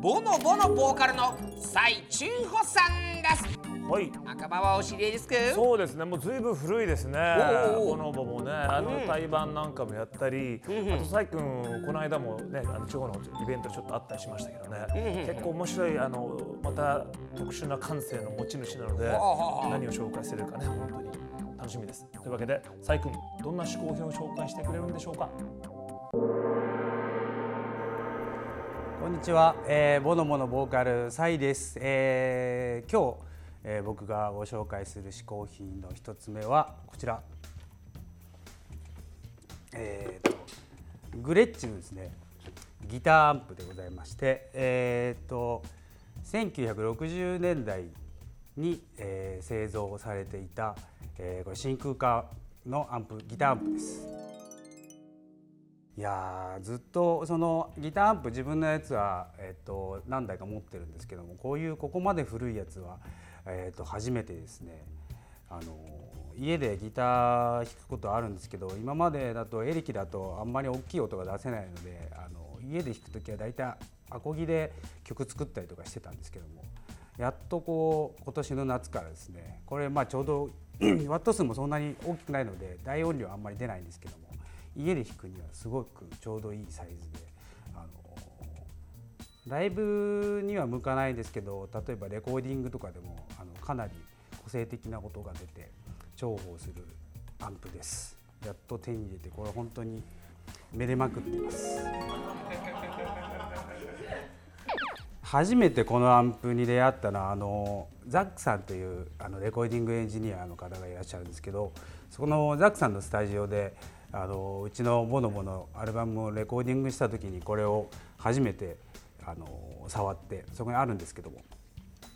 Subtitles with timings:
[0.00, 3.58] ボノボノボーカルの蔡中穂さんです。
[3.90, 4.12] はい。
[4.24, 5.34] 仲間はお知り合いですか？
[5.54, 6.04] そうですね。
[6.04, 7.18] もうずいぶん古いですね。
[7.76, 8.52] ボノボもね。
[8.52, 11.40] あのうん対バンなんかもやったり、うんあとサイ君
[11.84, 17.04] この間もねあの地方のイベントちょっとあったりしましたけどね、うんうん結構面白いあのまた
[17.36, 19.04] 特殊な感性の持ち主なので
[19.68, 21.08] 何を紹介するかね本当に。
[21.58, 22.06] 楽しみです。
[22.22, 23.10] というわけでサイ君
[23.42, 25.28] どんな嗜好品を紹介してくれるんでしょうか？
[29.00, 33.16] こんにちは、えー、ボノボノボーカルサイです、えー、今日、
[33.62, 37.22] えー、僕がご紹介する嗜好品の一つ目はこちら。
[39.72, 40.36] えー、と
[41.22, 42.12] グレッチのですね
[42.88, 45.62] ギターアンプでございましてえー、と
[46.24, 47.84] 1960年代
[48.56, 50.74] に、えー製造されていた、
[51.18, 52.24] えーこれ真空管
[52.66, 54.27] のアンプギターアンプです。
[55.98, 63.00] いやーずっとそのギターアンプ自分のやつは、えっと何台か持ってるんですけどもこういうここまで古いやつは、
[63.46, 64.86] えっと初めてですね。
[65.50, 65.76] あの
[66.36, 73.74] 家でギター弾くことあるんですけど今までだとエレキだとあんまり大きい音が出せないのであの家で弾く時は大体
[74.10, 76.62] アコギで曲作ったりとかしてたんですけども
[77.16, 80.50] やっとこう今年の夏からですねこれまあちょうど
[81.08, 84.27] ワット数もそんなに大きくないので大音量あんまり出ないんですけども
[84.78, 87.26] 家で弾くにはすごくちょうどいいサイズで
[87.74, 87.86] あの
[89.48, 93.92] ライブには向かないですけど例えばレコーディングとかでもあのかなり
[94.42, 95.68] 個性的な音が出て
[96.16, 96.86] 重宝する
[97.40, 98.16] アンプです。
[98.44, 100.02] やっと手に入れてこれ本当に
[100.72, 101.80] めでまくってます。
[105.22, 111.72] 初めてこのアンプに出会ったのはあのザックさんというあのレコーディングエンジニアの方がいらっしゃるんですけど
[112.10, 113.74] そこのザックさんのスタジオで
[114.12, 118.76] あのうちのボノボのアルバムをレコーディングした時にこれを初めて
[119.24, 119.46] あの
[119.88, 121.42] 触ってそこにあるんですけども。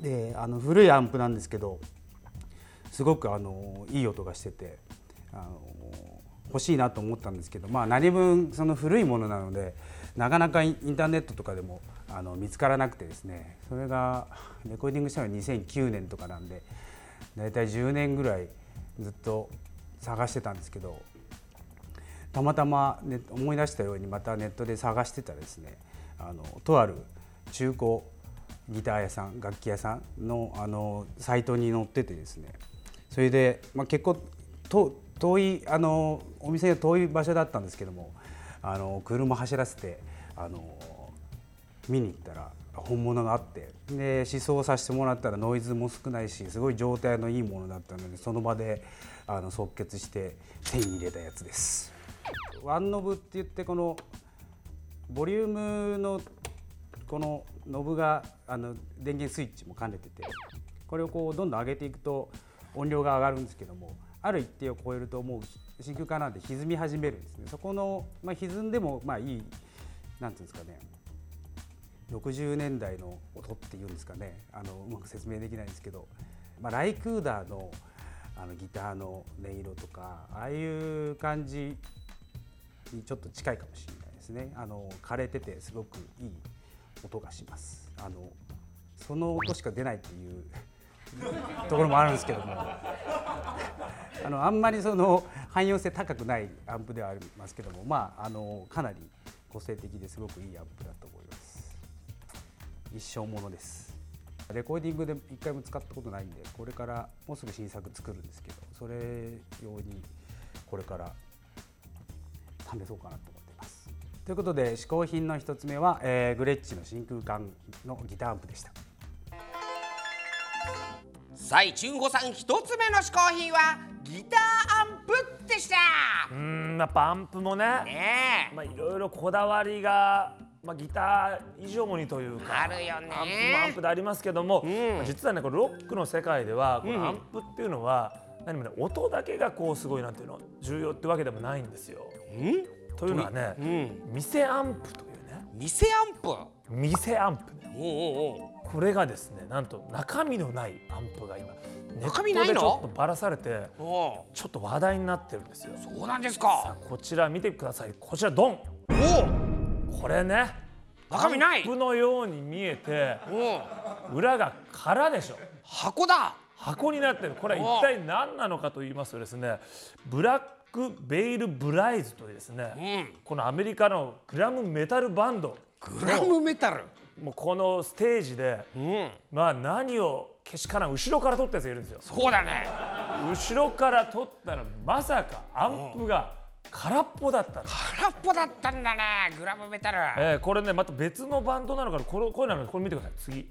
[0.00, 1.78] であの古いアンプなんですけど
[2.90, 4.78] すごくあのいい音がしてて
[5.32, 5.60] あの
[6.48, 9.74] 欲しいなと思ったんですけど、まあ、何分その古いものなので
[10.16, 13.56] なかなかインターネットとかでもあの見つからなくてですね。
[13.68, 14.26] それが
[14.68, 16.62] レコーディングしたのは2009年とかなんで
[17.36, 18.48] 大体10年ぐらい
[19.00, 19.50] ずっと
[20.00, 21.00] 探してたんですけど
[22.34, 25.78] たまたま、ね、思い出したようにまたネットで探してたですね
[26.18, 26.96] あのとある
[27.52, 28.00] 中古
[28.68, 32.48] ギター屋さん楽器屋さんのあのサイトに載っててですね
[33.10, 34.20] それで、まあ、結構
[34.68, 38.12] 遠いあのお店が遠い場所だったんですけども
[38.62, 40.00] あの車走らせて
[40.36, 40.76] あの
[41.88, 48.82] 見に行ったら本物があってで試奏させてもらったらノイズも少ないしすごい状態のいいものだったのでその場で
[49.28, 50.34] あの即決して
[50.72, 51.93] 手に入れたやつです。
[52.64, 53.94] ワンノブって言ってこの
[55.10, 55.46] ボリュー
[55.92, 56.18] ムの
[57.06, 60.22] このノブがあの電源スイッチも兼ねてて
[60.86, 62.30] これをこうどんどん上げていくと
[62.74, 65.42] 音量が上がるんですけどもある一定を超えるとも
[65.78, 67.46] う真空管なんで歪み始めるんですね。
[67.50, 69.42] そこの、まあ、歪んでもまあいい
[70.18, 70.80] なんていうんですかね。
[72.12, 74.38] 60年代の音っていうんですかね。
[74.54, 76.08] あのうまく説明できないんですけど、
[76.62, 77.70] まあ、ライクーダーの
[78.36, 81.76] あのギターの音色とかああいう感じ
[82.94, 84.52] にちょっと近いかもしれないですね。
[84.56, 86.32] あの枯れててすごくいい
[87.04, 87.90] 音がします。
[87.98, 88.30] あの
[88.96, 90.44] その音しか出ないっていう
[91.68, 92.54] ところもあるんですけども。
[94.24, 97.84] あのあんまりその汎用性高くないアンプではありますけども。
[97.84, 99.10] まああのかなり
[99.48, 101.76] 個性的ですごくいいアンプだと思います。
[102.94, 103.94] 一生ものです。
[104.52, 108.94] レコーディングで一回も使ったことないんでこれからもうすぐ新作作るんですけどそれ
[109.62, 110.02] 用に
[110.66, 111.12] これから
[112.64, 113.88] 試そうかなと思っています。
[114.24, 117.50] ということで試行品の一つ目は、えーグレッチの真空管
[117.84, 118.72] のギターアンプでした。
[121.36, 125.76] 蔡中穂さん一つ目の嗜好品はギターアンプでした。
[126.30, 126.36] うー
[126.76, 127.64] んやっぱアンプもね。
[127.84, 128.54] ねえ。
[128.54, 133.10] まあいろいろこだわりが、まあ、ギター以上にというかあるよね。
[133.12, 134.66] アンプもアンプでありますけども、ん。
[134.96, 136.96] まあ実はねこれロックの世界ではこうん。
[136.96, 138.14] のアンプっていうのは、
[138.46, 142.06] 何もね音だけがこうすごいなんていうの重要ってわけでもないんですよ。
[142.36, 142.96] うん？
[142.96, 144.02] というのはね、うん。
[144.12, 145.46] 店アンプというね。
[145.54, 146.36] 店アンプ？
[146.70, 148.50] 店アンプね。
[148.64, 151.48] これがですねなんと中身のないアンプが今
[151.96, 152.54] ネ中身ないの？
[152.54, 155.74] ットでちょっとばらされてちょっと話題になってるんですよ。
[155.82, 157.94] そうなんですさかあこちら見てください。
[157.98, 158.52] こちらドン。
[158.52, 160.00] おう。
[160.00, 160.46] これね
[161.10, 161.60] 中身ない？
[161.60, 163.18] アンプのように見えて
[164.12, 165.36] 裏が空でしょ。
[165.62, 167.34] 箱だ箱になってる。
[167.40, 169.58] これは一体何なのかと言いますとですね
[170.06, 170.40] ブラッ
[170.72, 173.20] クベイルブライズというですね、うん。
[173.22, 175.56] このアメリカのグラムメタルバンド。
[175.80, 176.84] グラムメタル？
[177.22, 179.10] もうこのステージでうん。
[179.30, 181.98] まあ何をけしからん後ろから撮ったやつがいるんですよ。
[182.00, 182.66] そうだね。
[183.30, 186.32] 後ろから撮ったらまさかアンプが
[186.70, 187.66] 空っぽだったの、
[187.96, 189.00] 空っぽだったんだね
[189.38, 189.98] グラムメタル。
[189.98, 192.04] あえーこれねまた別のバンドなのかな。
[192.04, 193.12] これこういうのこれ見てください。
[193.18, 193.48] 次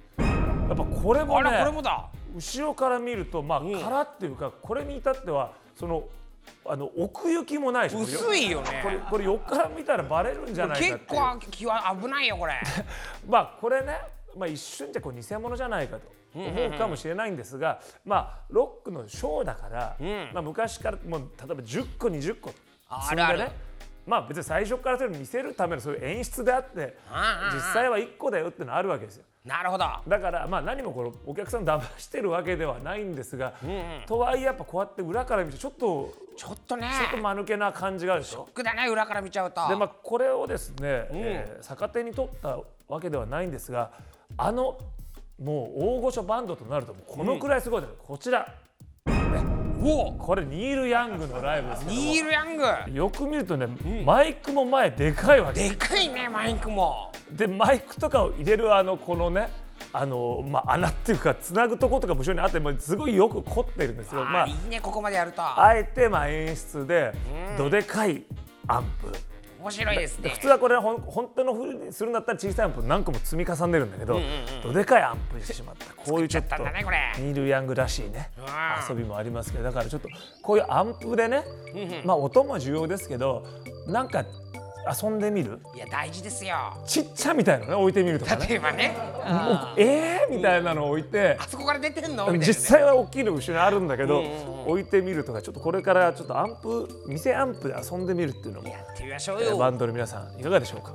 [0.67, 2.09] やっぱこれもねらこれもだ。
[2.35, 3.71] 後ろから見るとまあん。
[3.71, 6.03] 空っていうかこれに至ってはその
[6.65, 8.81] あの奥行きもないし薄いよね。
[8.83, 12.53] これこれ横から見たらバレるんじゃないかって結構気は危ないよこれ。
[13.27, 13.97] まあこれね、
[14.35, 20.33] まあ、一瞬じゃこう偽物じゃないかと思うかもしれないんですが、まあロックのショーだから、ん。
[20.33, 22.51] まあ、昔からもう例えば10個20個。
[23.09, 23.41] 積んでねある。
[23.41, 23.51] ある
[24.05, 26.95] まあ別に最初からそれを見せるためのそういう演出であってうんうんうん。
[27.55, 29.25] 実際は1個だよってのはあるわけですよ。
[29.45, 29.85] なるほど。
[30.07, 33.53] だからまあ何もこのお客さん騙してるわけではないんですが、
[34.07, 36.89] とはいえやっぱこうやって裏から見てちょっとちょっとね。
[36.97, 38.45] ちょっと間抜けな感じがあるでしょ。
[38.47, 39.67] 僕だね裏から見ちゃうと。
[39.67, 43.91] でまあこれをですね、えー逆手に取ったわけではないんですが
[44.37, 44.77] あの
[45.41, 48.53] もう大御所バンドとなるとこのくらいすごいのよ、こちら
[49.83, 52.63] これニール・ヤングのライブですニール・ヤング。
[52.91, 53.67] よく見るとね、
[54.05, 55.69] マイクも前でかいわけ。
[55.69, 57.11] でかいねマイクも。
[57.31, 59.49] でマイクとかを入れるあのこのね
[59.91, 64.23] あのまあ穴っていうかつなぐとことか後ろにあってすごいよく凝ってるんですよ。
[64.23, 65.41] まああーいいねここまでやると。
[65.41, 67.11] あえてまあ演出で
[67.57, 68.23] どでかい
[68.67, 69.32] アンプ。
[69.63, 70.29] 面白いですね。
[70.31, 74.19] 普通はこれほん本当の風にするんだったら小さいアンプ何個も積み重ねるんだけど、
[74.61, 75.93] どでかいアンプにしてしまった。
[75.93, 80.09] こういうちょっとニール・ヤングらしいねうん遊びもありますけどだからちょっと
[80.41, 81.43] こういうアンプでね、
[82.03, 83.45] まあ音も重要ですけど
[83.87, 84.25] なんか
[85.01, 85.59] 遊んでみる？
[85.75, 86.55] いや大事ですよ。
[86.85, 88.47] ちっちゃみたいなのね置いてみるとかね。
[88.47, 88.95] 例えばね。
[89.77, 91.37] えーみたいなのを置いて。
[91.39, 92.31] あそこから出てんの？
[92.31, 92.39] ね。
[92.39, 94.21] 実際は大きいの後ろにあるんだけど、
[94.65, 98.67] 置いてみるとかちょっとこれからちょっとアンプ店アンプで遊んでみるっていうのも。
[98.67, 100.93] やってみましょうえーよバンドの皆さんいかがでしょうか？